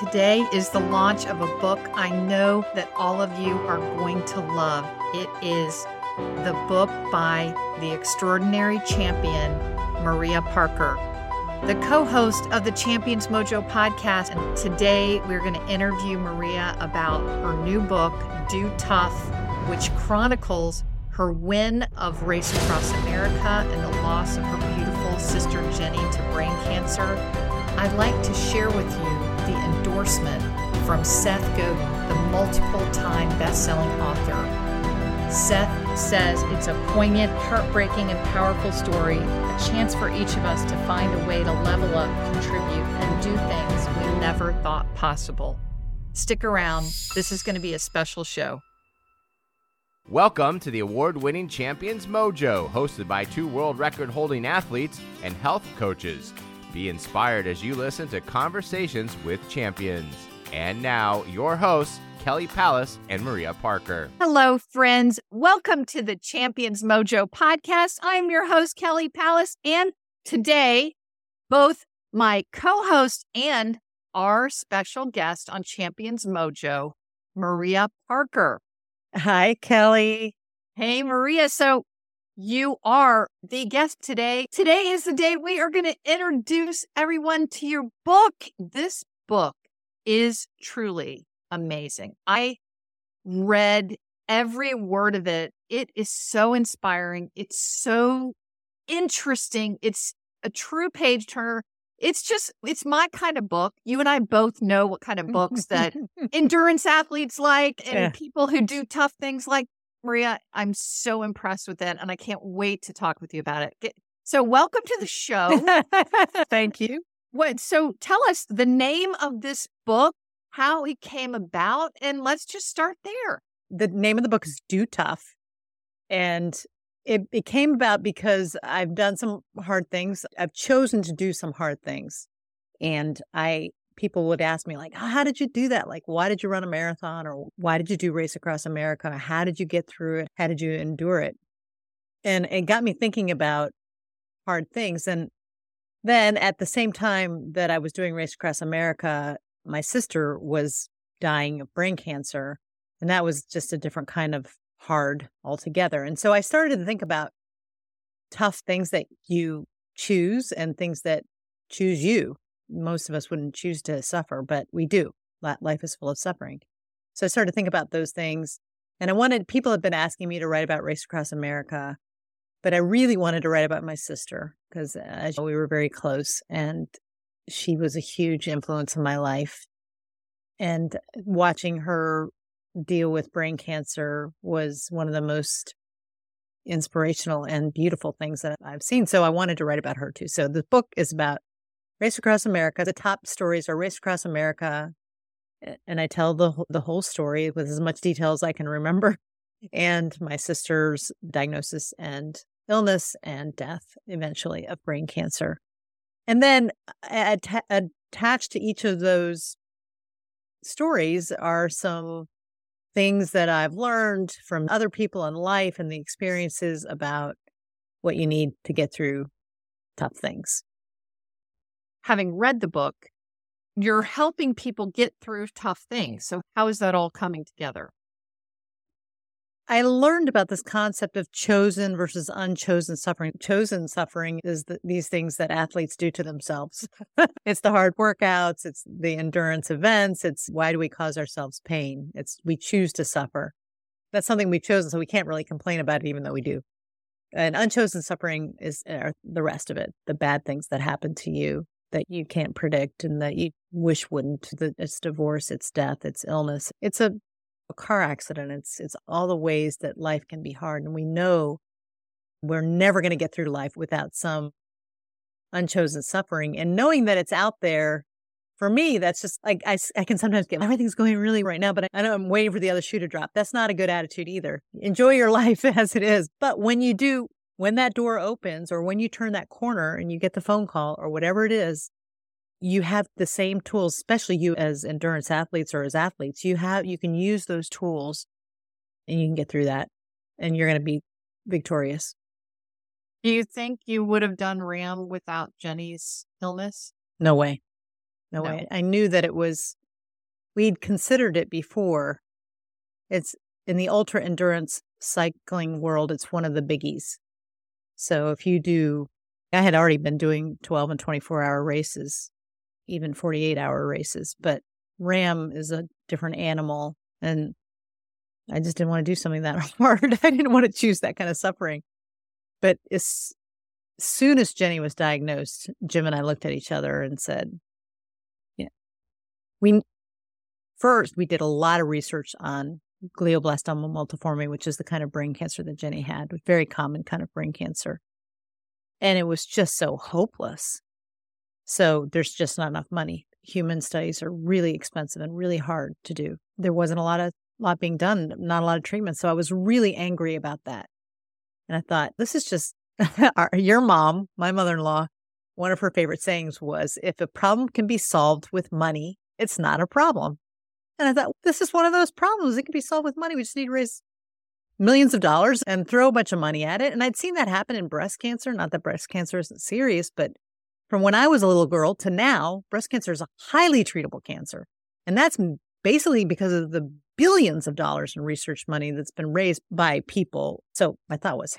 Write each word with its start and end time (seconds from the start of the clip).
Today 0.00 0.40
is 0.52 0.70
the 0.70 0.80
launch 0.80 1.24
of 1.26 1.40
a 1.40 1.46
book 1.58 1.78
I 1.94 2.10
know 2.10 2.66
that 2.74 2.90
all 2.96 3.22
of 3.22 3.38
you 3.38 3.52
are 3.68 3.78
going 3.96 4.24
to 4.24 4.40
love. 4.40 4.84
It 5.14 5.28
is 5.40 5.84
the 6.16 6.52
book 6.66 6.90
by 7.12 7.54
the 7.78 7.92
extraordinary 7.92 8.80
champion, 8.80 9.52
Maria 10.02 10.42
Parker, 10.42 10.96
the 11.66 11.76
co 11.86 12.04
host 12.04 12.44
of 12.50 12.64
the 12.64 12.72
Champions 12.72 13.28
Mojo 13.28 13.68
podcast. 13.70 14.34
And 14.34 14.56
today 14.56 15.20
we're 15.28 15.38
going 15.38 15.54
to 15.54 15.68
interview 15.68 16.18
Maria 16.18 16.76
about 16.80 17.20
her 17.44 17.56
new 17.64 17.80
book, 17.80 18.14
Do 18.50 18.72
Tough, 18.76 19.14
which 19.68 19.94
chronicles 19.94 20.82
her 21.10 21.30
win 21.30 21.86
of 21.96 22.24
Race 22.24 22.52
Across 22.64 22.90
America 23.04 23.64
and 23.70 23.80
the 23.80 24.02
loss 24.02 24.38
of 24.38 24.42
her 24.42 24.74
beautiful 24.74 25.20
sister 25.20 25.62
Jenny 25.70 25.98
to 25.98 26.22
brain 26.32 26.50
cancer. 26.64 27.16
I'd 27.78 27.94
like 27.96 28.20
to 28.24 28.34
share 28.34 28.70
with 28.70 28.90
you 28.98 29.23
endorsement 29.94 30.42
from 30.84 31.04
Seth 31.04 31.40
Godin, 31.56 32.08
the 32.08 32.16
multiple 32.32 32.84
time 32.90 33.28
best 33.38 33.64
selling 33.64 33.88
author. 34.00 35.30
Seth 35.30 35.96
says 35.96 36.42
it's 36.48 36.66
a 36.66 36.74
poignant, 36.88 37.30
heartbreaking, 37.42 38.10
and 38.10 38.18
powerful 38.30 38.72
story, 38.72 39.18
a 39.18 39.58
chance 39.64 39.94
for 39.94 40.10
each 40.10 40.36
of 40.36 40.44
us 40.44 40.64
to 40.64 40.76
find 40.78 41.14
a 41.14 41.26
way 41.28 41.44
to 41.44 41.52
level 41.62 41.96
up, 41.96 42.10
contribute, 42.32 42.84
and 42.98 43.22
do 43.22 43.36
things 43.36 43.86
we 43.96 44.18
never 44.18 44.52
thought 44.64 44.92
possible. 44.96 45.60
Stick 46.12 46.42
around, 46.42 46.86
this 47.14 47.30
is 47.30 47.44
going 47.44 47.54
to 47.54 47.60
be 47.60 47.74
a 47.74 47.78
special 47.78 48.24
show. 48.24 48.62
Welcome 50.08 50.58
to 50.60 50.72
the 50.72 50.80
award 50.80 51.16
winning 51.16 51.48
Champions 51.48 52.08
Mojo, 52.08 52.68
hosted 52.68 53.06
by 53.06 53.24
two 53.24 53.46
world 53.46 53.78
record 53.78 54.10
holding 54.10 54.44
athletes 54.44 55.00
and 55.22 55.36
health 55.36 55.64
coaches. 55.78 56.34
Be 56.74 56.88
inspired 56.88 57.46
as 57.46 57.62
you 57.62 57.76
listen 57.76 58.08
to 58.08 58.20
conversations 58.20 59.16
with 59.24 59.48
champions. 59.48 60.12
And 60.52 60.82
now, 60.82 61.22
your 61.24 61.56
hosts, 61.56 62.00
Kelly 62.18 62.48
Palace 62.48 62.98
and 63.08 63.22
Maria 63.22 63.54
Parker. 63.54 64.10
Hello, 64.18 64.58
friends. 64.58 65.20
Welcome 65.30 65.84
to 65.86 66.02
the 66.02 66.16
Champions 66.16 66.82
Mojo 66.82 67.30
podcast. 67.30 67.98
I'm 68.02 68.28
your 68.28 68.48
host, 68.48 68.74
Kelly 68.74 69.08
Palace. 69.08 69.56
And 69.64 69.92
today, 70.24 70.94
both 71.48 71.84
my 72.12 72.44
co 72.52 72.82
host 72.88 73.24
and 73.36 73.78
our 74.12 74.50
special 74.50 75.06
guest 75.06 75.48
on 75.48 75.62
Champions 75.62 76.26
Mojo, 76.26 76.92
Maria 77.36 77.88
Parker. 78.08 78.60
Hi, 79.14 79.54
Kelly. 79.62 80.34
Hey, 80.74 81.04
Maria. 81.04 81.48
So, 81.48 81.84
you 82.36 82.76
are 82.84 83.28
the 83.48 83.64
guest 83.66 83.98
today. 84.02 84.46
Today 84.50 84.88
is 84.88 85.04
the 85.04 85.12
day 85.12 85.36
we 85.36 85.60
are 85.60 85.70
going 85.70 85.84
to 85.84 85.96
introduce 86.04 86.84
everyone 86.96 87.48
to 87.48 87.66
your 87.66 87.84
book. 88.04 88.34
This 88.58 89.04
book 89.28 89.54
is 90.04 90.46
truly 90.60 91.26
amazing. 91.50 92.14
I 92.26 92.56
read 93.24 93.96
every 94.28 94.74
word 94.74 95.14
of 95.14 95.26
it. 95.26 95.52
It 95.68 95.90
is 95.94 96.10
so 96.10 96.54
inspiring. 96.54 97.30
It's 97.36 97.58
so 97.58 98.32
interesting. 98.88 99.78
It's 99.80 100.14
a 100.42 100.50
true 100.50 100.90
page 100.90 101.26
turner. 101.26 101.62
It's 101.98 102.22
just, 102.22 102.52
it's 102.66 102.84
my 102.84 103.06
kind 103.12 103.38
of 103.38 103.48
book. 103.48 103.74
You 103.84 104.00
and 104.00 104.08
I 104.08 104.18
both 104.18 104.60
know 104.60 104.86
what 104.86 105.00
kind 105.00 105.20
of 105.20 105.28
books 105.28 105.66
that 105.66 105.94
endurance 106.32 106.84
athletes 106.84 107.38
like 107.38 107.80
and 107.86 107.94
yeah. 107.94 108.10
people 108.10 108.48
who 108.48 108.62
do 108.62 108.84
tough 108.84 109.12
things 109.20 109.46
like. 109.46 109.66
Maria, 110.04 110.38
I'm 110.52 110.74
so 110.74 111.22
impressed 111.22 111.66
with 111.66 111.80
it 111.82 111.96
and 112.00 112.10
I 112.10 112.16
can't 112.16 112.40
wait 112.42 112.82
to 112.82 112.92
talk 112.92 113.20
with 113.20 113.32
you 113.34 113.40
about 113.40 113.62
it. 113.62 113.94
So, 114.22 114.42
welcome 114.42 114.82
to 114.86 114.96
the 115.00 115.06
show. 115.06 115.60
Thank 116.50 116.80
you. 116.80 117.02
What 117.32 117.58
so 117.58 117.94
tell 118.00 118.22
us 118.28 118.46
the 118.48 118.66
name 118.66 119.14
of 119.20 119.40
this 119.40 119.66
book, 119.84 120.14
how 120.50 120.84
it 120.84 121.00
came 121.00 121.34
about, 121.34 121.90
and 122.00 122.22
let's 122.22 122.44
just 122.44 122.68
start 122.68 122.96
there. 123.02 123.42
The 123.70 123.88
name 123.88 124.18
of 124.18 124.22
the 124.22 124.28
book 124.28 124.46
is 124.46 124.60
Do 124.68 124.86
Tough. 124.86 125.34
And 126.08 126.56
it, 127.04 127.22
it 127.32 127.44
came 127.44 127.74
about 127.74 128.02
because 128.02 128.56
I've 128.62 128.94
done 128.94 129.16
some 129.16 129.40
hard 129.60 129.90
things. 129.90 130.24
I've 130.38 130.52
chosen 130.52 131.02
to 131.02 131.12
do 131.12 131.32
some 131.32 131.52
hard 131.52 131.82
things. 131.82 132.28
And 132.80 133.20
I 133.32 133.70
people 133.96 134.28
would 134.28 134.40
ask 134.40 134.66
me 134.66 134.76
like 134.76 134.92
oh, 134.96 135.06
how 135.06 135.24
did 135.24 135.40
you 135.40 135.48
do 135.48 135.68
that? 135.68 135.88
Like 135.88 136.02
why 136.06 136.28
did 136.28 136.42
you 136.42 136.48
run 136.48 136.64
a 136.64 136.68
marathon? 136.68 137.26
Or 137.26 137.46
why 137.56 137.78
did 137.78 137.90
you 137.90 137.96
do 137.96 138.12
race 138.12 138.36
across 138.36 138.66
america? 138.66 139.16
How 139.16 139.44
did 139.44 139.58
you 139.60 139.66
get 139.66 139.86
through 139.86 140.20
it? 140.20 140.28
How 140.36 140.46
did 140.46 140.60
you 140.60 140.72
endure 140.72 141.20
it? 141.20 141.36
And 142.22 142.46
it 142.50 142.62
got 142.62 142.84
me 142.84 142.92
thinking 142.92 143.30
about 143.30 143.72
hard 144.46 144.70
things 144.70 145.06
and 145.08 145.28
then 146.02 146.36
at 146.36 146.58
the 146.58 146.66
same 146.66 146.92
time 146.92 147.52
that 147.52 147.70
i 147.70 147.78
was 147.78 147.92
doing 147.92 148.14
race 148.14 148.34
across 148.34 148.60
america 148.60 149.36
my 149.64 149.80
sister 149.80 150.38
was 150.38 150.88
dying 151.20 151.60
of 151.60 151.72
brain 151.74 151.96
cancer 151.96 152.58
and 153.00 153.08
that 153.08 153.24
was 153.24 153.44
just 153.44 153.72
a 153.72 153.78
different 153.78 154.08
kind 154.08 154.34
of 154.34 154.54
hard 154.78 155.28
altogether 155.42 156.04
and 156.04 156.18
so 156.18 156.32
i 156.32 156.40
started 156.40 156.78
to 156.78 156.84
think 156.84 157.00
about 157.00 157.30
tough 158.30 158.60
things 158.66 158.90
that 158.90 159.06
you 159.26 159.64
choose 159.94 160.52
and 160.52 160.76
things 160.76 161.02
that 161.02 161.24
choose 161.70 162.04
you 162.04 162.36
most 162.68 163.08
of 163.08 163.14
us 163.14 163.30
wouldn't 163.30 163.54
choose 163.54 163.82
to 163.82 164.02
suffer, 164.02 164.42
but 164.42 164.66
we 164.72 164.86
do. 164.86 165.12
Life 165.42 165.84
is 165.84 165.94
full 165.94 166.08
of 166.08 166.18
suffering. 166.18 166.60
So 167.12 167.26
I 167.26 167.28
started 167.28 167.52
to 167.52 167.54
think 167.54 167.68
about 167.68 167.90
those 167.90 168.12
things. 168.12 168.60
And 169.00 169.10
I 169.10 169.12
wanted, 169.12 169.46
people 169.46 169.72
have 169.72 169.82
been 169.82 169.94
asking 169.94 170.28
me 170.28 170.38
to 170.38 170.48
write 170.48 170.64
about 170.64 170.82
Race 170.82 171.04
Across 171.04 171.32
America, 171.32 171.96
but 172.62 172.72
I 172.72 172.78
really 172.78 173.16
wanted 173.16 173.42
to 173.42 173.48
write 173.48 173.64
about 173.64 173.84
my 173.84 173.94
sister 173.94 174.54
because 174.68 174.96
uh, 174.96 175.30
we 175.38 175.54
were 175.54 175.66
very 175.66 175.88
close 175.88 176.40
and 176.48 176.88
she 177.48 177.76
was 177.76 177.96
a 177.96 178.00
huge 178.00 178.48
influence 178.48 178.96
in 178.96 179.02
my 179.02 179.18
life. 179.18 179.66
And 180.58 180.96
watching 181.16 181.78
her 181.78 182.30
deal 182.82 183.10
with 183.10 183.32
brain 183.32 183.56
cancer 183.56 184.30
was 184.42 184.86
one 184.90 185.08
of 185.08 185.14
the 185.14 185.20
most 185.20 185.74
inspirational 186.66 187.44
and 187.44 187.72
beautiful 187.74 188.16
things 188.18 188.42
that 188.42 188.56
I've 188.64 188.82
seen. 188.82 189.06
So 189.06 189.22
I 189.22 189.28
wanted 189.28 189.58
to 189.58 189.64
write 189.64 189.78
about 189.78 189.98
her 189.98 190.10
too. 190.10 190.28
So 190.28 190.48
the 190.48 190.64
book 190.70 190.86
is 190.96 191.12
about 191.12 191.38
Race 192.00 192.18
Across 192.18 192.46
America. 192.46 192.84
The 192.84 192.92
top 192.92 193.26
stories 193.26 193.68
are 193.68 193.76
Race 193.76 193.98
Across 193.98 194.24
America, 194.24 194.92
and 195.86 196.00
I 196.00 196.06
tell 196.06 196.34
the 196.34 196.52
the 196.68 196.80
whole 196.80 197.02
story 197.02 197.50
with 197.50 197.68
as 197.68 197.80
much 197.80 198.00
detail 198.00 198.32
as 198.32 198.42
I 198.42 198.52
can 198.52 198.68
remember, 198.68 199.16
and 199.72 200.18
my 200.20 200.36
sister's 200.36 201.12
diagnosis 201.28 201.94
and 201.98 202.36
illness 202.68 203.14
and 203.22 203.54
death 203.54 203.84
eventually 204.06 204.66
of 204.66 204.82
brain 204.84 205.06
cancer. 205.06 205.58
And 206.26 206.42
then 206.42 206.72
att- 207.08 207.64
attached 207.70 208.52
to 208.52 208.60
each 208.60 208.84
of 208.84 209.00
those 209.00 209.56
stories 210.64 211.30
are 211.30 211.68
some 211.68 212.26
things 212.94 213.32
that 213.32 213.48
I've 213.48 213.74
learned 213.74 214.32
from 214.46 214.66
other 214.70 214.88
people 214.88 215.26
in 215.26 215.34
life 215.34 215.78
and 215.78 215.92
the 215.92 215.98
experiences 215.98 216.86
about 216.88 217.36
what 218.00 218.16
you 218.16 218.26
need 218.26 218.50
to 218.64 218.72
get 218.72 218.92
through 218.92 219.26
tough 219.96 220.16
things 220.16 220.62
having 222.04 222.36
read 222.36 222.60
the 222.60 222.68
book, 222.68 222.94
you're 223.76 224.02
helping 224.02 224.54
people 224.54 224.86
get 224.86 225.14
through 225.20 225.48
tough 225.48 225.84
things. 225.90 226.24
So, 226.24 226.42
how 226.54 226.68
is 226.68 226.78
that 226.78 226.94
all 226.94 227.10
coming 227.10 227.44
together? 227.44 227.90
I 229.66 229.80
learned 229.80 230.28
about 230.28 230.48
this 230.48 230.62
concept 230.62 231.16
of 231.16 231.32
chosen 231.32 231.96
versus 231.96 232.30
unchosen 232.32 232.96
suffering. 232.96 233.32
Chosen 233.40 233.88
suffering 233.88 234.40
is 234.44 234.64
the, 234.64 234.78
these 234.84 235.08
things 235.08 235.38
that 235.38 235.50
athletes 235.50 235.96
do 235.96 236.10
to 236.10 236.22
themselves. 236.22 236.86
it's 237.46 237.62
the 237.62 237.70
hard 237.70 237.96
workouts, 237.96 238.66
it's 238.66 238.84
the 238.86 239.16
endurance 239.16 239.70
events, 239.70 240.24
it's 240.24 240.48
why 240.52 240.70
do 240.70 240.78
we 240.78 240.90
cause 240.90 241.16
ourselves 241.16 241.62
pain? 241.64 242.10
It's 242.14 242.38
we 242.44 242.58
choose 242.58 242.92
to 242.94 243.04
suffer. 243.04 243.54
That's 244.12 244.26
something 244.26 244.50
we've 244.50 244.62
chosen, 244.62 244.90
so 244.90 244.98
we 244.98 245.06
can't 245.06 245.26
really 245.26 245.44
complain 245.44 245.80
about 245.80 246.04
it, 246.04 246.08
even 246.08 246.22
though 246.22 246.34
we 246.34 246.42
do. 246.42 246.60
And 247.32 247.56
unchosen 247.56 248.02
suffering 248.02 248.54
is 248.60 248.84
the 248.84 249.42
rest 249.42 249.70
of 249.70 249.78
it, 249.78 249.92
the 250.06 250.14
bad 250.14 250.44
things 250.44 250.68
that 250.68 250.82
happen 250.82 251.14
to 251.16 251.30
you 251.30 251.64
that 251.94 252.04
you 252.08 252.26
can't 252.26 252.54
predict 252.54 253.04
and 253.04 253.22
that 253.22 253.36
you 253.36 253.50
wish 253.72 254.10
wouldn't. 254.10 254.50
It's 254.60 255.00
divorce, 255.00 255.50
it's 255.50 255.70
death, 255.70 256.04
it's 256.04 256.24
illness. 256.26 256.72
It's 256.82 257.00
a, 257.00 257.12
a 257.70 257.74
car 257.74 258.02
accident. 258.02 258.50
It's 258.52 258.80
it's 258.80 258.96
all 259.08 259.28
the 259.28 259.36
ways 259.36 259.78
that 259.80 259.96
life 259.96 260.26
can 260.28 260.42
be 260.42 260.52
hard. 260.52 260.82
And 260.82 260.92
we 260.92 261.04
know 261.04 261.58
we're 262.42 262.60
never 262.60 263.00
going 263.00 263.10
to 263.10 263.16
get 263.16 263.32
through 263.32 263.46
life 263.46 263.72
without 263.76 264.14
some 264.14 264.50
unchosen 265.52 266.02
suffering. 266.02 266.58
And 266.58 266.76
knowing 266.76 267.04
that 267.06 267.16
it's 267.16 267.32
out 267.32 267.54
there, 267.62 268.04
for 268.58 268.68
me, 268.68 268.98
that's 268.98 269.20
just 269.20 269.38
like 269.44 269.62
I, 269.64 269.78
I 269.96 270.04
can 270.04 270.18
sometimes 270.18 270.46
get 270.46 270.62
everything's 270.62 270.94
going 270.94 271.16
really 271.16 271.44
right 271.44 271.60
now, 271.60 271.72
but 271.72 271.84
I, 271.84 271.88
I 271.94 272.02
know 272.02 272.14
I'm 272.14 272.28
waiting 272.28 272.52
for 272.52 272.60
the 272.60 272.70
other 272.70 272.82
shoe 272.82 272.98
to 272.98 273.08
drop. 273.08 273.30
That's 273.34 273.54
not 273.54 273.70
a 273.70 273.74
good 273.74 273.88
attitude 273.88 274.28
either. 274.28 274.60
Enjoy 274.80 275.10
your 275.10 275.30
life 275.42 275.64
as 275.64 275.94
it 275.94 276.02
is. 276.02 276.28
But 276.40 276.58
when 276.58 276.80
you 276.80 276.92
do 276.92 277.28
when 277.56 277.76
that 277.76 277.94
door 277.94 278.18
opens 278.18 278.72
or 278.72 278.82
when 278.82 278.98
you 278.98 279.08
turn 279.08 279.32
that 279.32 279.48
corner 279.48 279.94
and 279.94 280.10
you 280.10 280.18
get 280.18 280.32
the 280.32 280.40
phone 280.40 280.66
call 280.66 280.96
or 280.98 281.08
whatever 281.08 281.44
it 281.44 281.52
is, 281.52 281.90
you 282.60 282.82
have 282.82 283.06
the 283.16 283.26
same 283.26 283.60
tools, 283.60 283.94
especially 283.94 284.36
you 284.36 284.54
as 284.56 284.84
endurance 284.84 285.30
athletes 285.30 285.74
or 285.74 285.82
as 285.82 285.94
athletes, 285.94 286.44
you 286.44 286.56
have, 286.56 286.86
you 286.86 286.98
can 286.98 287.14
use 287.14 287.46
those 287.46 287.68
tools 287.68 288.26
and 289.06 289.20
you 289.20 289.26
can 289.26 289.34
get 289.34 289.48
through 289.48 289.66
that 289.66 289.88
and 290.38 290.56
you're 290.56 290.66
going 290.66 290.80
to 290.80 290.84
be 290.84 291.00
victorious. 291.46 292.14
Do 293.22 293.30
you 293.30 293.44
think 293.44 293.80
you 293.86 294.04
would 294.04 294.22
have 294.22 294.36
done 294.36 294.60
RAAM 294.60 295.08
without 295.08 295.52
Jenny's 295.58 296.26
illness? 296.42 296.92
No 297.20 297.34
way. 297.34 297.60
No, 298.32 298.42
no. 298.42 298.50
way. 298.50 298.66
I 298.70 298.80
knew 298.80 299.08
that 299.08 299.24
it 299.24 299.34
was 299.34 299.76
we'd 300.54 300.80
considered 300.80 301.36
it 301.36 301.48
before. 301.48 302.20
It's 303.08 303.34
in 303.66 303.76
the 303.76 303.88
ultra 303.88 304.22
endurance 304.22 304.82
cycling 305.00 305.80
world, 305.80 306.10
it's 306.10 306.32
one 306.32 306.44
of 306.44 306.54
the 306.54 306.62
biggies. 306.62 307.18
So 307.96 308.30
if 308.30 308.46
you 308.46 308.60
do, 308.60 309.06
I 309.52 309.62
had 309.62 309.74
already 309.74 309.96
been 309.98 310.18
doing 310.18 310.58
12 310.62 310.90
and 310.90 311.00
24 311.00 311.42
hour 311.42 311.62
races, 311.62 312.30
even 312.86 313.14
48 313.14 313.56
hour 313.58 313.86
races, 313.86 314.36
but 314.40 314.62
RAAM 314.98 315.52
is 315.52 315.70
a 315.70 315.84
different 316.08 316.36
animal. 316.36 316.96
And 317.22 317.54
I 318.52 318.60
just 318.60 318.76
didn't 318.76 318.90
want 318.90 319.04
to 319.04 319.10
do 319.10 319.14
something 319.14 319.42
that 319.42 319.58
hard. 319.78 320.18
I 320.22 320.30
didn't 320.30 320.52
want 320.52 320.66
to 320.66 320.72
choose 320.72 321.00
that 321.00 321.16
kind 321.16 321.30
of 321.30 321.36
suffering. 321.36 321.82
But 322.60 322.78
as 322.90 323.32
soon 323.98 324.38
as 324.38 324.52
Jenny 324.52 324.80
was 324.80 324.94
diagnosed, 324.94 325.70
Jim 325.86 326.06
and 326.06 326.14
I 326.14 326.22
looked 326.22 326.44
at 326.44 326.52
each 326.52 326.72
other 326.72 327.02
and 327.02 327.20
said, 327.20 327.58
yeah, 328.56 328.68
we 329.60 329.80
first 330.78 331.16
we 331.16 331.26
did 331.26 331.40
a 331.40 331.46
lot 331.46 331.80
of 331.80 331.86
research 331.86 332.34
on 332.40 332.80
glioblastoma 333.18 333.90
multiforme, 333.90 334.48
which 334.48 334.66
is 334.66 334.76
the 334.76 334.84
kind 334.84 335.02
of 335.02 335.12
brain 335.12 335.34
cancer 335.34 335.62
that 335.62 335.76
Jenny 335.76 336.02
had, 336.02 336.30
very 336.46 336.66
common 336.66 337.02
kind 337.04 337.22
of 337.22 337.32
brain 337.32 337.52
cancer. 337.52 338.00
And 339.00 339.18
it 339.18 339.24
was 339.24 339.44
just 339.44 339.76
so 339.76 339.96
hopeless. 339.96 340.80
So 341.64 342.06
there's 342.12 342.32
just 342.32 342.58
not 342.58 342.68
enough 342.68 342.86
money. 342.90 343.26
Human 343.42 343.80
studies 343.80 344.22
are 344.22 344.30
really 344.30 344.74
expensive 344.74 345.22
and 345.22 345.36
really 345.36 345.58
hard 345.58 345.94
to 346.04 346.14
do. 346.14 346.36
There 346.58 346.72
wasn't 346.72 347.00
a 347.00 347.02
lot 347.02 347.20
of 347.20 347.32
lot 347.58 347.78
being 347.78 347.96
done, 347.96 348.32
not 348.38 348.62
a 348.62 348.66
lot 348.66 348.76
of 348.76 348.82
treatment. 348.82 349.16
So 349.16 349.28
I 349.28 349.32
was 349.32 349.52
really 349.52 349.94
angry 349.94 350.34
about 350.34 350.60
that. 350.64 350.86
And 351.68 351.76
I 351.76 351.80
thought, 351.80 352.12
this 352.18 352.34
is 352.34 352.44
just 352.44 352.74
our, 353.36 353.50
your 353.54 353.80
mom, 353.80 354.28
my 354.36 354.52
mother 354.52 354.74
in 354.74 354.80
law, 354.80 355.06
one 355.54 355.72
of 355.72 355.80
her 355.80 355.90
favorite 355.90 356.22
sayings 356.22 356.60
was 356.60 356.98
if 357.02 357.20
a 357.20 357.26
problem 357.26 357.68
can 357.68 357.86
be 357.86 357.98
solved 357.98 358.48
with 358.52 358.72
money, 358.72 359.18
it's 359.38 359.58
not 359.58 359.80
a 359.80 359.86
problem. 359.86 360.38
And 360.98 361.08
I 361.08 361.12
thought, 361.12 361.34
this 361.42 361.60
is 361.60 361.72
one 361.72 361.84
of 361.84 361.92
those 361.92 362.10
problems. 362.10 362.56
It 362.56 362.64
can 362.64 362.72
be 362.72 362.80
solved 362.80 363.04
with 363.04 363.16
money. 363.16 363.34
We 363.34 363.42
just 363.42 363.56
need 363.56 363.66
to 363.66 363.72
raise 363.72 364.02
millions 364.78 365.14
of 365.14 365.20
dollars 365.20 365.62
and 365.62 365.86
throw 365.86 366.08
a 366.08 366.12
bunch 366.12 366.32
of 366.32 366.38
money 366.38 366.64
at 366.64 366.80
it. 366.80 366.92
And 366.92 367.02
I'd 367.02 367.16
seen 367.16 367.34
that 367.34 367.48
happen 367.48 367.76
in 367.76 367.88
breast 367.88 368.18
cancer. 368.18 368.52
Not 368.52 368.70
that 368.70 368.82
breast 368.82 369.08
cancer 369.08 369.38
isn't 369.38 369.60
serious, 369.60 370.10
but 370.14 370.32
from 370.88 371.02
when 371.02 371.14
I 371.14 371.26
was 371.26 371.42
a 371.42 371.46
little 371.46 371.66
girl 371.66 371.94
to 371.96 372.10
now, 372.10 372.62
breast 372.70 372.90
cancer 372.90 373.12
is 373.12 373.20
a 373.20 373.26
highly 373.38 373.84
treatable 373.84 374.22
cancer. 374.22 374.66
And 375.06 375.16
that's 375.16 375.38
basically 375.82 376.24
because 376.24 376.52
of 376.52 376.70
the 376.70 376.92
billions 377.16 377.66
of 377.66 377.74
dollars 377.74 378.14
in 378.16 378.22
research 378.22 378.64
money 378.66 378.90
that's 378.90 379.10
been 379.10 379.32
raised 379.32 379.62
by 379.70 380.00
people. 380.06 380.62
So 380.74 380.96
my 381.08 381.16
thought 381.16 381.38
was, 381.38 381.56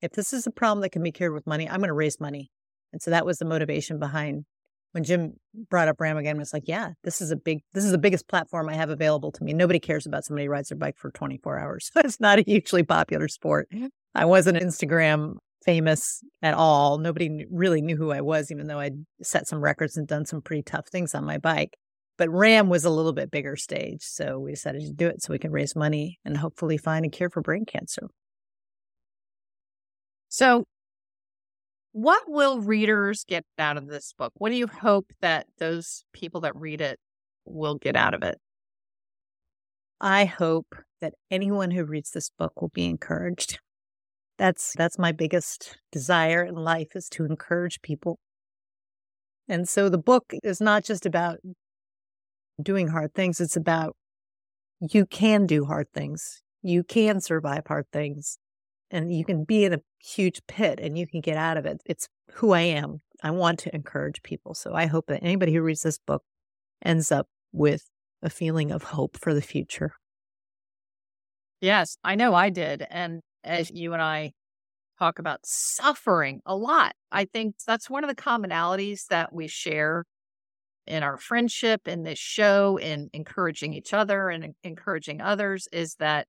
if 0.00 0.12
this 0.12 0.32
is 0.32 0.46
a 0.46 0.50
problem 0.50 0.82
that 0.82 0.92
can 0.92 1.02
be 1.02 1.12
cured 1.12 1.32
with 1.32 1.46
money, 1.46 1.68
I'm 1.68 1.78
going 1.78 1.88
to 1.88 1.94
raise 1.94 2.20
money. 2.20 2.50
And 2.92 3.00
so 3.00 3.10
that 3.10 3.24
was 3.24 3.38
the 3.38 3.44
motivation 3.44 3.98
behind 3.98 4.44
when 4.92 5.04
Jim 5.04 5.34
brought 5.70 5.88
up 5.88 6.00
RAAM 6.00 6.16
again, 6.16 6.38
was 6.38 6.52
like, 6.52 6.64
yeah, 6.66 6.92
this 7.02 7.20
is 7.20 7.30
a 7.30 7.36
big, 7.36 7.60
this 7.72 7.84
is 7.84 7.90
the 7.90 7.98
biggest 7.98 8.28
platform 8.28 8.68
I 8.68 8.74
have 8.74 8.90
available 8.90 9.32
to 9.32 9.44
me. 9.44 9.52
Nobody 9.52 9.80
cares 9.80 10.06
about 10.06 10.24
somebody 10.24 10.46
who 10.46 10.52
rides 10.52 10.68
their 10.68 10.78
bike 10.78 10.96
for 10.96 11.10
24 11.10 11.58
hours. 11.58 11.90
it's 11.96 12.20
not 12.20 12.38
a 12.38 12.44
hugely 12.46 12.82
popular 12.82 13.28
sport. 13.28 13.68
Mm-hmm. 13.72 13.86
I 14.14 14.26
wasn't 14.26 14.58
Instagram 14.58 15.36
famous 15.64 16.22
at 16.42 16.54
all. 16.54 16.98
Nobody 16.98 17.46
really 17.50 17.80
knew 17.80 17.96
who 17.96 18.10
I 18.10 18.20
was, 18.20 18.50
even 18.50 18.66
though 18.66 18.80
I'd 18.80 19.04
set 19.22 19.48
some 19.48 19.60
records 19.60 19.96
and 19.96 20.06
done 20.06 20.26
some 20.26 20.42
pretty 20.42 20.62
tough 20.62 20.88
things 20.88 21.14
on 21.14 21.24
my 21.24 21.38
bike. 21.38 21.76
But 22.18 22.28
RAAM 22.28 22.68
was 22.68 22.84
a 22.84 22.90
little 22.90 23.12
bit 23.12 23.30
bigger 23.30 23.56
stage. 23.56 24.02
So 24.02 24.38
we 24.38 24.52
decided 24.52 24.82
to 24.82 24.92
do 24.92 25.06
it 25.06 25.22
so 25.22 25.32
we 25.32 25.38
can 25.38 25.50
raise 25.50 25.74
money 25.74 26.18
and 26.24 26.36
hopefully 26.36 26.76
find 26.76 27.06
a 27.06 27.08
cure 27.08 27.30
for 27.30 27.40
brain 27.40 27.64
cancer. 27.64 28.08
So 30.28 30.64
what 31.92 32.22
will 32.26 32.60
readers 32.60 33.24
get 33.24 33.44
out 33.58 33.76
of 33.76 33.86
this 33.86 34.14
book? 34.16 34.32
What 34.36 34.48
do 34.48 34.56
you 34.56 34.66
hope 34.66 35.12
that 35.20 35.46
those 35.58 36.04
people 36.12 36.40
that 36.40 36.56
read 36.56 36.80
it 36.80 36.98
will 37.44 37.76
get 37.76 37.96
out 37.96 38.14
of 38.14 38.22
it? 38.22 38.38
I 40.00 40.24
hope 40.24 40.74
that 41.00 41.12
anyone 41.30 41.70
who 41.70 41.84
reads 41.84 42.10
this 42.10 42.30
book 42.36 42.60
will 42.60 42.70
be 42.74 42.86
encouraged. 42.86 43.60
That's 44.38 44.72
that's 44.72 44.98
my 44.98 45.12
biggest 45.12 45.76
desire 45.92 46.42
in 46.42 46.54
life 46.54 46.96
is 46.96 47.08
to 47.10 47.24
encourage 47.24 47.82
people. 47.82 48.18
And 49.46 49.68
so 49.68 49.88
the 49.88 49.98
book 49.98 50.32
is 50.42 50.60
not 50.60 50.84
just 50.84 51.04
about 51.04 51.38
doing 52.60 52.88
hard 52.88 53.12
things, 53.14 53.40
it's 53.40 53.56
about 53.56 53.94
you 54.80 55.04
can 55.06 55.46
do 55.46 55.66
hard 55.66 55.86
things. 55.94 56.42
You 56.62 56.82
can 56.84 57.20
survive 57.20 57.66
hard 57.66 57.86
things 57.92 58.38
and 58.92 59.12
you 59.12 59.24
can 59.24 59.44
be 59.44 59.64
in 59.64 59.72
a 59.72 59.80
huge 59.98 60.40
pit 60.46 60.78
and 60.80 60.96
you 60.98 61.06
can 61.06 61.20
get 61.20 61.36
out 61.36 61.56
of 61.56 61.66
it. 61.66 61.80
It's 61.86 62.08
who 62.34 62.52
I 62.52 62.60
am. 62.60 63.00
I 63.22 63.30
want 63.30 63.58
to 63.60 63.74
encourage 63.74 64.22
people. 64.22 64.54
So 64.54 64.74
I 64.74 64.86
hope 64.86 65.06
that 65.06 65.22
anybody 65.22 65.54
who 65.54 65.62
reads 65.62 65.82
this 65.82 65.98
book 65.98 66.22
ends 66.84 67.10
up 67.10 67.26
with 67.52 67.88
a 68.22 68.30
feeling 68.30 68.70
of 68.70 68.82
hope 68.82 69.18
for 69.18 69.34
the 69.34 69.42
future. 69.42 69.92
Yes, 71.60 71.96
I 72.04 72.14
know 72.14 72.34
I 72.34 72.50
did. 72.50 72.86
And 72.90 73.20
as 73.42 73.70
you 73.70 73.92
and 73.92 74.02
I 74.02 74.32
talk 74.98 75.18
about 75.18 75.40
suffering 75.44 76.40
a 76.44 76.54
lot, 76.54 76.94
I 77.10 77.24
think 77.24 77.56
that's 77.66 77.88
one 77.88 78.04
of 78.04 78.08
the 78.08 78.20
commonalities 78.20 79.06
that 79.08 79.32
we 79.32 79.48
share 79.48 80.04
in 80.86 81.02
our 81.02 81.16
friendship, 81.16 81.86
in 81.86 82.02
this 82.02 82.18
show, 82.18 82.76
in 82.76 83.08
encouraging 83.12 83.72
each 83.72 83.94
other 83.94 84.28
and 84.28 84.54
encouraging 84.64 85.20
others 85.20 85.68
is 85.72 85.94
that 86.00 86.26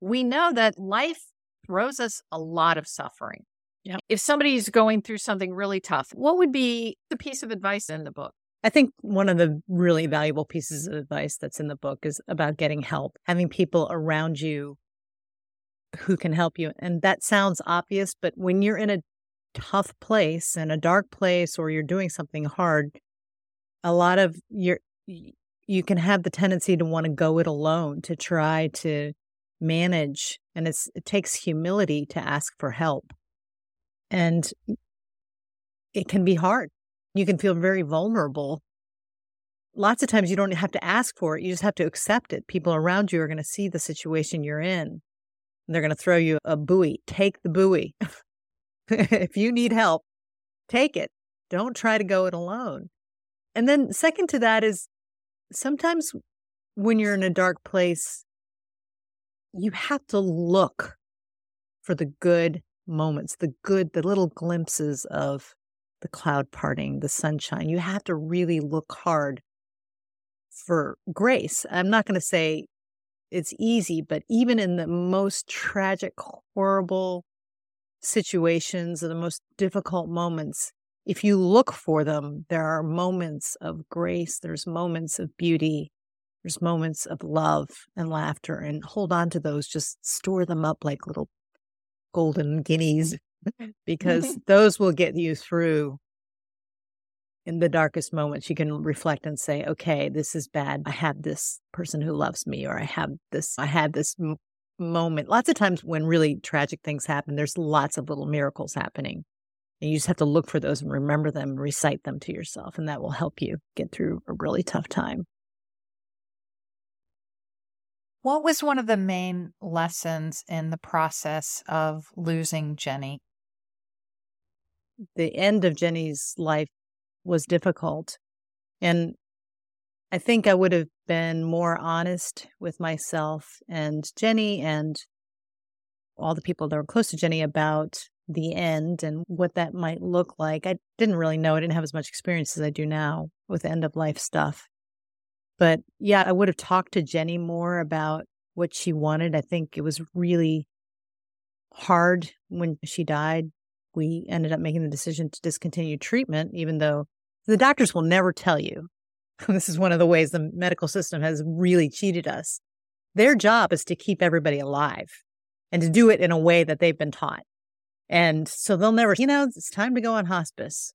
we 0.00 0.24
know 0.24 0.52
that 0.52 0.78
life 0.78 1.22
throws 1.66 2.00
us 2.00 2.22
a 2.30 2.38
lot 2.38 2.78
of 2.78 2.86
suffering. 2.86 3.44
Yeah. 3.84 3.98
If 4.08 4.20
somebody's 4.20 4.68
going 4.68 5.02
through 5.02 5.18
something 5.18 5.54
really 5.54 5.80
tough, 5.80 6.08
what 6.12 6.38
would 6.38 6.52
be 6.52 6.96
the 7.10 7.16
piece 7.16 7.42
of 7.42 7.50
advice 7.50 7.88
in 7.88 8.04
the 8.04 8.10
book? 8.10 8.32
I 8.64 8.68
think 8.68 8.90
one 9.00 9.28
of 9.28 9.38
the 9.38 9.60
really 9.68 10.06
valuable 10.06 10.44
pieces 10.44 10.88
of 10.88 10.94
advice 10.94 11.36
that's 11.36 11.60
in 11.60 11.68
the 11.68 11.76
book 11.76 12.00
is 12.02 12.20
about 12.26 12.56
getting 12.56 12.82
help, 12.82 13.16
having 13.24 13.48
people 13.48 13.86
around 13.90 14.40
you 14.40 14.76
who 15.98 16.16
can 16.16 16.32
help 16.32 16.58
you. 16.58 16.72
And 16.78 17.00
that 17.02 17.22
sounds 17.22 17.60
obvious, 17.64 18.14
but 18.20 18.32
when 18.36 18.62
you're 18.62 18.76
in 18.76 18.90
a 18.90 18.98
tough 19.54 19.92
place 20.00 20.56
and 20.56 20.72
a 20.72 20.76
dark 20.76 21.10
place 21.10 21.58
or 21.58 21.70
you're 21.70 21.82
doing 21.82 22.08
something 22.08 22.44
hard, 22.44 22.90
a 23.84 23.92
lot 23.92 24.18
of 24.18 24.36
your 24.50 24.78
you 25.06 25.82
can 25.82 25.98
have 25.98 26.22
the 26.22 26.30
tendency 26.30 26.76
to 26.76 26.84
want 26.84 27.06
to 27.06 27.12
go 27.12 27.38
it 27.38 27.46
alone 27.46 28.00
to 28.02 28.16
try 28.16 28.68
to 28.72 29.12
manage 29.60 30.38
and 30.54 30.68
it 30.68 30.76
takes 31.04 31.34
humility 31.34 32.06
to 32.06 32.20
ask 32.20 32.52
for 32.58 32.70
help. 32.70 33.12
And 34.10 34.48
it 35.94 36.08
can 36.08 36.24
be 36.24 36.34
hard. 36.34 36.70
You 37.14 37.26
can 37.26 37.38
feel 37.38 37.54
very 37.54 37.82
vulnerable. 37.82 38.62
Lots 39.74 40.02
of 40.02 40.08
times 40.08 40.30
you 40.30 40.36
don't 40.36 40.52
have 40.52 40.72
to 40.72 40.84
ask 40.84 41.16
for 41.18 41.36
it 41.36 41.42
you 41.42 41.52
just 41.52 41.62
have 41.62 41.74
to 41.76 41.86
accept 41.86 42.32
it. 42.32 42.46
People 42.46 42.74
around 42.74 43.12
you 43.12 43.20
are 43.20 43.26
going 43.26 43.36
to 43.36 43.44
see 43.44 43.68
the 43.68 43.78
situation 43.78 44.44
you're 44.44 44.60
in. 44.60 45.02
They're 45.68 45.80
going 45.80 45.90
to 45.90 45.96
throw 45.96 46.16
you 46.16 46.38
a 46.44 46.56
buoy. 46.56 47.00
Take 47.06 47.42
the 47.42 47.48
buoy. 47.48 47.94
If 48.88 49.36
you 49.36 49.50
need 49.50 49.72
help 49.72 50.04
take 50.68 50.96
it. 50.96 51.10
Don't 51.50 51.76
try 51.76 51.98
to 51.98 52.04
go 52.04 52.26
it 52.26 52.34
alone. 52.34 52.90
And 53.54 53.68
then 53.68 53.92
second 53.92 54.28
to 54.30 54.38
that 54.40 54.64
is 54.64 54.88
sometimes 55.52 56.10
when 56.74 56.98
you're 56.98 57.14
in 57.14 57.22
a 57.22 57.30
dark 57.30 57.62
place 57.64 58.24
you 59.58 59.70
have 59.72 60.06
to 60.08 60.18
look 60.18 60.96
for 61.82 61.94
the 61.94 62.06
good 62.20 62.62
moments, 62.86 63.36
the 63.36 63.52
good, 63.62 63.92
the 63.92 64.02
little 64.02 64.28
glimpses 64.28 65.04
of 65.06 65.54
the 66.02 66.08
cloud 66.08 66.50
parting, 66.50 67.00
the 67.00 67.08
sunshine. 67.08 67.68
You 67.68 67.78
have 67.78 68.04
to 68.04 68.14
really 68.14 68.60
look 68.60 68.92
hard 68.92 69.40
for 70.50 70.98
grace. 71.12 71.64
I'm 71.70 71.90
not 71.90 72.06
going 72.06 72.14
to 72.14 72.20
say 72.20 72.66
it's 73.30 73.54
easy, 73.58 74.02
but 74.02 74.22
even 74.28 74.58
in 74.58 74.76
the 74.76 74.86
most 74.86 75.48
tragic, 75.48 76.12
horrible 76.54 77.24
situations 78.00 79.02
or 79.02 79.08
the 79.08 79.14
most 79.14 79.42
difficult 79.56 80.08
moments, 80.08 80.72
if 81.04 81.24
you 81.24 81.36
look 81.36 81.72
for 81.72 82.04
them, 82.04 82.44
there 82.48 82.64
are 82.64 82.82
moments 82.82 83.56
of 83.60 83.88
grace, 83.88 84.38
there's 84.38 84.66
moments 84.66 85.18
of 85.18 85.36
beauty, 85.36 85.90
there's 86.46 86.62
moments 86.62 87.06
of 87.06 87.24
love 87.24 87.68
and 87.96 88.08
laughter, 88.08 88.54
and 88.54 88.84
hold 88.84 89.12
on 89.12 89.28
to 89.30 89.40
those. 89.40 89.66
Just 89.66 89.98
store 90.06 90.46
them 90.46 90.64
up 90.64 90.84
like 90.84 91.08
little 91.08 91.28
golden 92.14 92.62
guineas 92.62 93.18
mm. 93.60 93.72
because 93.84 94.38
those 94.46 94.78
will 94.78 94.92
get 94.92 95.16
you 95.16 95.34
through 95.34 95.98
in 97.46 97.58
the 97.58 97.68
darkest 97.68 98.12
moments. 98.12 98.48
You 98.48 98.54
can 98.54 98.72
reflect 98.84 99.26
and 99.26 99.36
say, 99.36 99.64
okay, 99.64 100.08
this 100.08 100.36
is 100.36 100.46
bad. 100.46 100.84
I 100.86 100.92
have 100.92 101.20
this 101.20 101.58
person 101.72 102.00
who 102.00 102.12
loves 102.12 102.46
me, 102.46 102.64
or 102.64 102.78
I 102.78 102.84
have 102.84 103.10
this, 103.32 103.58
I 103.58 103.66
had 103.66 103.92
this 103.92 104.14
m- 104.20 104.36
moment. 104.78 105.28
Lots 105.28 105.48
of 105.48 105.56
times 105.56 105.82
when 105.82 106.06
really 106.06 106.36
tragic 106.36 106.78
things 106.84 107.06
happen, 107.06 107.34
there's 107.34 107.58
lots 107.58 107.98
of 107.98 108.08
little 108.08 108.26
miracles 108.26 108.72
happening. 108.72 109.24
And 109.80 109.90
you 109.90 109.96
just 109.96 110.06
have 110.06 110.18
to 110.18 110.24
look 110.24 110.48
for 110.48 110.60
those 110.60 110.80
and 110.80 110.92
remember 110.92 111.32
them 111.32 111.50
and 111.50 111.60
recite 111.60 112.04
them 112.04 112.20
to 112.20 112.32
yourself. 112.32 112.78
And 112.78 112.88
that 112.88 113.02
will 113.02 113.10
help 113.10 113.42
you 113.42 113.56
get 113.74 113.90
through 113.90 114.20
a 114.28 114.32
really 114.32 114.62
tough 114.62 114.86
time. 114.86 115.26
What 118.26 118.42
was 118.42 118.60
one 118.60 118.80
of 118.80 118.88
the 118.88 118.96
main 118.96 119.52
lessons 119.62 120.42
in 120.48 120.70
the 120.70 120.78
process 120.78 121.62
of 121.68 122.06
losing 122.16 122.74
Jenny? 122.74 123.20
The 125.14 125.36
end 125.36 125.64
of 125.64 125.76
Jenny's 125.76 126.34
life 126.36 126.66
was 127.22 127.44
difficult. 127.44 128.18
And 128.80 129.14
I 130.10 130.18
think 130.18 130.48
I 130.48 130.54
would 130.54 130.72
have 130.72 130.88
been 131.06 131.44
more 131.44 131.78
honest 131.78 132.48
with 132.58 132.80
myself 132.80 133.46
and 133.68 134.02
Jenny 134.16 134.60
and 134.60 134.96
all 136.16 136.34
the 136.34 136.42
people 136.42 136.68
that 136.68 136.74
were 136.74 136.82
close 136.82 137.10
to 137.10 137.16
Jenny 137.16 137.42
about 137.42 137.96
the 138.26 138.56
end 138.56 139.04
and 139.04 139.22
what 139.28 139.54
that 139.54 139.72
might 139.72 140.02
look 140.02 140.34
like. 140.36 140.66
I 140.66 140.78
didn't 140.98 141.14
really 141.14 141.38
know. 141.38 141.54
I 141.54 141.60
didn't 141.60 141.74
have 141.74 141.84
as 141.84 141.94
much 141.94 142.08
experience 142.08 142.56
as 142.56 142.64
I 142.64 142.70
do 142.70 142.86
now 142.86 143.28
with 143.46 143.64
end 143.64 143.84
of 143.84 143.94
life 143.94 144.18
stuff. 144.18 144.66
But 145.58 145.80
yeah, 145.98 146.24
I 146.26 146.32
would 146.32 146.48
have 146.48 146.56
talked 146.56 146.92
to 146.92 147.02
Jenny 147.02 147.38
more 147.38 147.78
about 147.78 148.24
what 148.54 148.74
she 148.74 148.92
wanted. 148.92 149.34
I 149.34 149.40
think 149.40 149.76
it 149.76 149.82
was 149.82 150.00
really 150.14 150.66
hard 151.72 152.30
when 152.48 152.78
she 152.84 153.04
died. 153.04 153.50
We 153.94 154.26
ended 154.28 154.52
up 154.52 154.60
making 154.60 154.82
the 154.82 154.88
decision 154.88 155.30
to 155.30 155.40
discontinue 155.40 155.96
treatment, 155.96 156.52
even 156.54 156.78
though 156.78 157.06
the 157.46 157.56
doctors 157.56 157.94
will 157.94 158.02
never 158.02 158.32
tell 158.32 158.58
you. 158.58 158.88
this 159.48 159.68
is 159.68 159.78
one 159.78 159.92
of 159.92 159.98
the 159.98 160.06
ways 160.06 160.30
the 160.30 160.50
medical 160.52 160.88
system 160.88 161.22
has 161.22 161.42
really 161.46 161.88
cheated 161.88 162.26
us. 162.26 162.60
Their 163.14 163.34
job 163.34 163.72
is 163.72 163.84
to 163.84 163.96
keep 163.96 164.22
everybody 164.22 164.58
alive 164.58 165.10
and 165.72 165.80
to 165.82 165.88
do 165.88 166.10
it 166.10 166.20
in 166.20 166.30
a 166.30 166.38
way 166.38 166.64
that 166.64 166.80
they've 166.80 166.96
been 166.96 167.10
taught. 167.10 167.42
And 168.08 168.46
so 168.48 168.76
they'll 168.76 168.92
never, 168.92 169.14
you 169.18 169.26
know, 169.26 169.44
it's 169.44 169.70
time 169.70 169.94
to 169.94 170.00
go 170.00 170.14
on 170.14 170.26
hospice. 170.26 170.92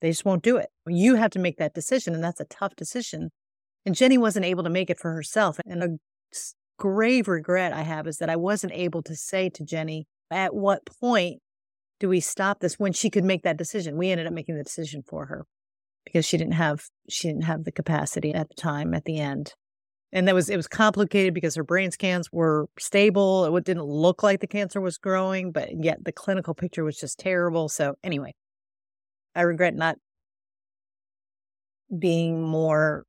They 0.00 0.10
just 0.10 0.24
won't 0.24 0.42
do 0.42 0.56
it. 0.56 0.68
You 0.86 1.14
have 1.16 1.30
to 1.32 1.38
make 1.38 1.58
that 1.58 1.74
decision, 1.74 2.14
and 2.14 2.24
that's 2.24 2.40
a 2.40 2.46
tough 2.46 2.74
decision. 2.74 3.30
And 3.90 3.96
Jenny 3.96 4.18
wasn't 4.18 4.46
able 4.46 4.62
to 4.62 4.70
make 4.70 4.88
it 4.88 5.00
for 5.00 5.12
herself. 5.12 5.58
And 5.66 5.82
a 5.82 5.88
grave 6.78 7.26
regret 7.26 7.72
I 7.72 7.82
have 7.82 8.06
is 8.06 8.18
that 8.18 8.30
I 8.30 8.36
wasn't 8.36 8.72
able 8.72 9.02
to 9.02 9.16
say 9.16 9.48
to 9.48 9.64
Jenny, 9.64 10.06
at 10.30 10.54
what 10.54 10.86
point 11.00 11.42
do 11.98 12.08
we 12.08 12.20
stop 12.20 12.60
this 12.60 12.78
when 12.78 12.92
she 12.92 13.10
could 13.10 13.24
make 13.24 13.42
that 13.42 13.56
decision? 13.56 13.96
We 13.96 14.12
ended 14.12 14.28
up 14.28 14.32
making 14.32 14.54
the 14.54 14.62
decision 14.62 15.02
for 15.04 15.26
her 15.26 15.44
because 16.04 16.24
she 16.24 16.36
didn't 16.36 16.52
have 16.52 16.84
she 17.08 17.26
didn't 17.26 17.42
have 17.42 17.64
the 17.64 17.72
capacity 17.72 18.32
at 18.32 18.48
the 18.48 18.54
time 18.54 18.94
at 18.94 19.06
the 19.06 19.18
end 19.18 19.54
and 20.12 20.28
that 20.28 20.36
was 20.36 20.48
it 20.48 20.56
was 20.56 20.68
complicated 20.68 21.34
because 21.34 21.56
her 21.56 21.64
brain 21.64 21.90
scans 21.90 22.30
were 22.30 22.68
stable 22.78 23.54
it 23.56 23.64
didn't 23.64 23.82
look 23.84 24.22
like 24.22 24.40
the 24.40 24.46
cancer 24.46 24.80
was 24.80 24.96
growing 24.98 25.52
but 25.52 25.68
yet 25.84 26.02
the 26.04 26.12
clinical 26.12 26.54
picture 26.54 26.84
was 26.84 26.96
just 26.96 27.18
terrible 27.18 27.68
so 27.68 27.96
anyway 28.02 28.32
i 29.34 29.42
regret 29.42 29.74
not 29.74 29.98
being 31.98 32.40
more 32.42 33.04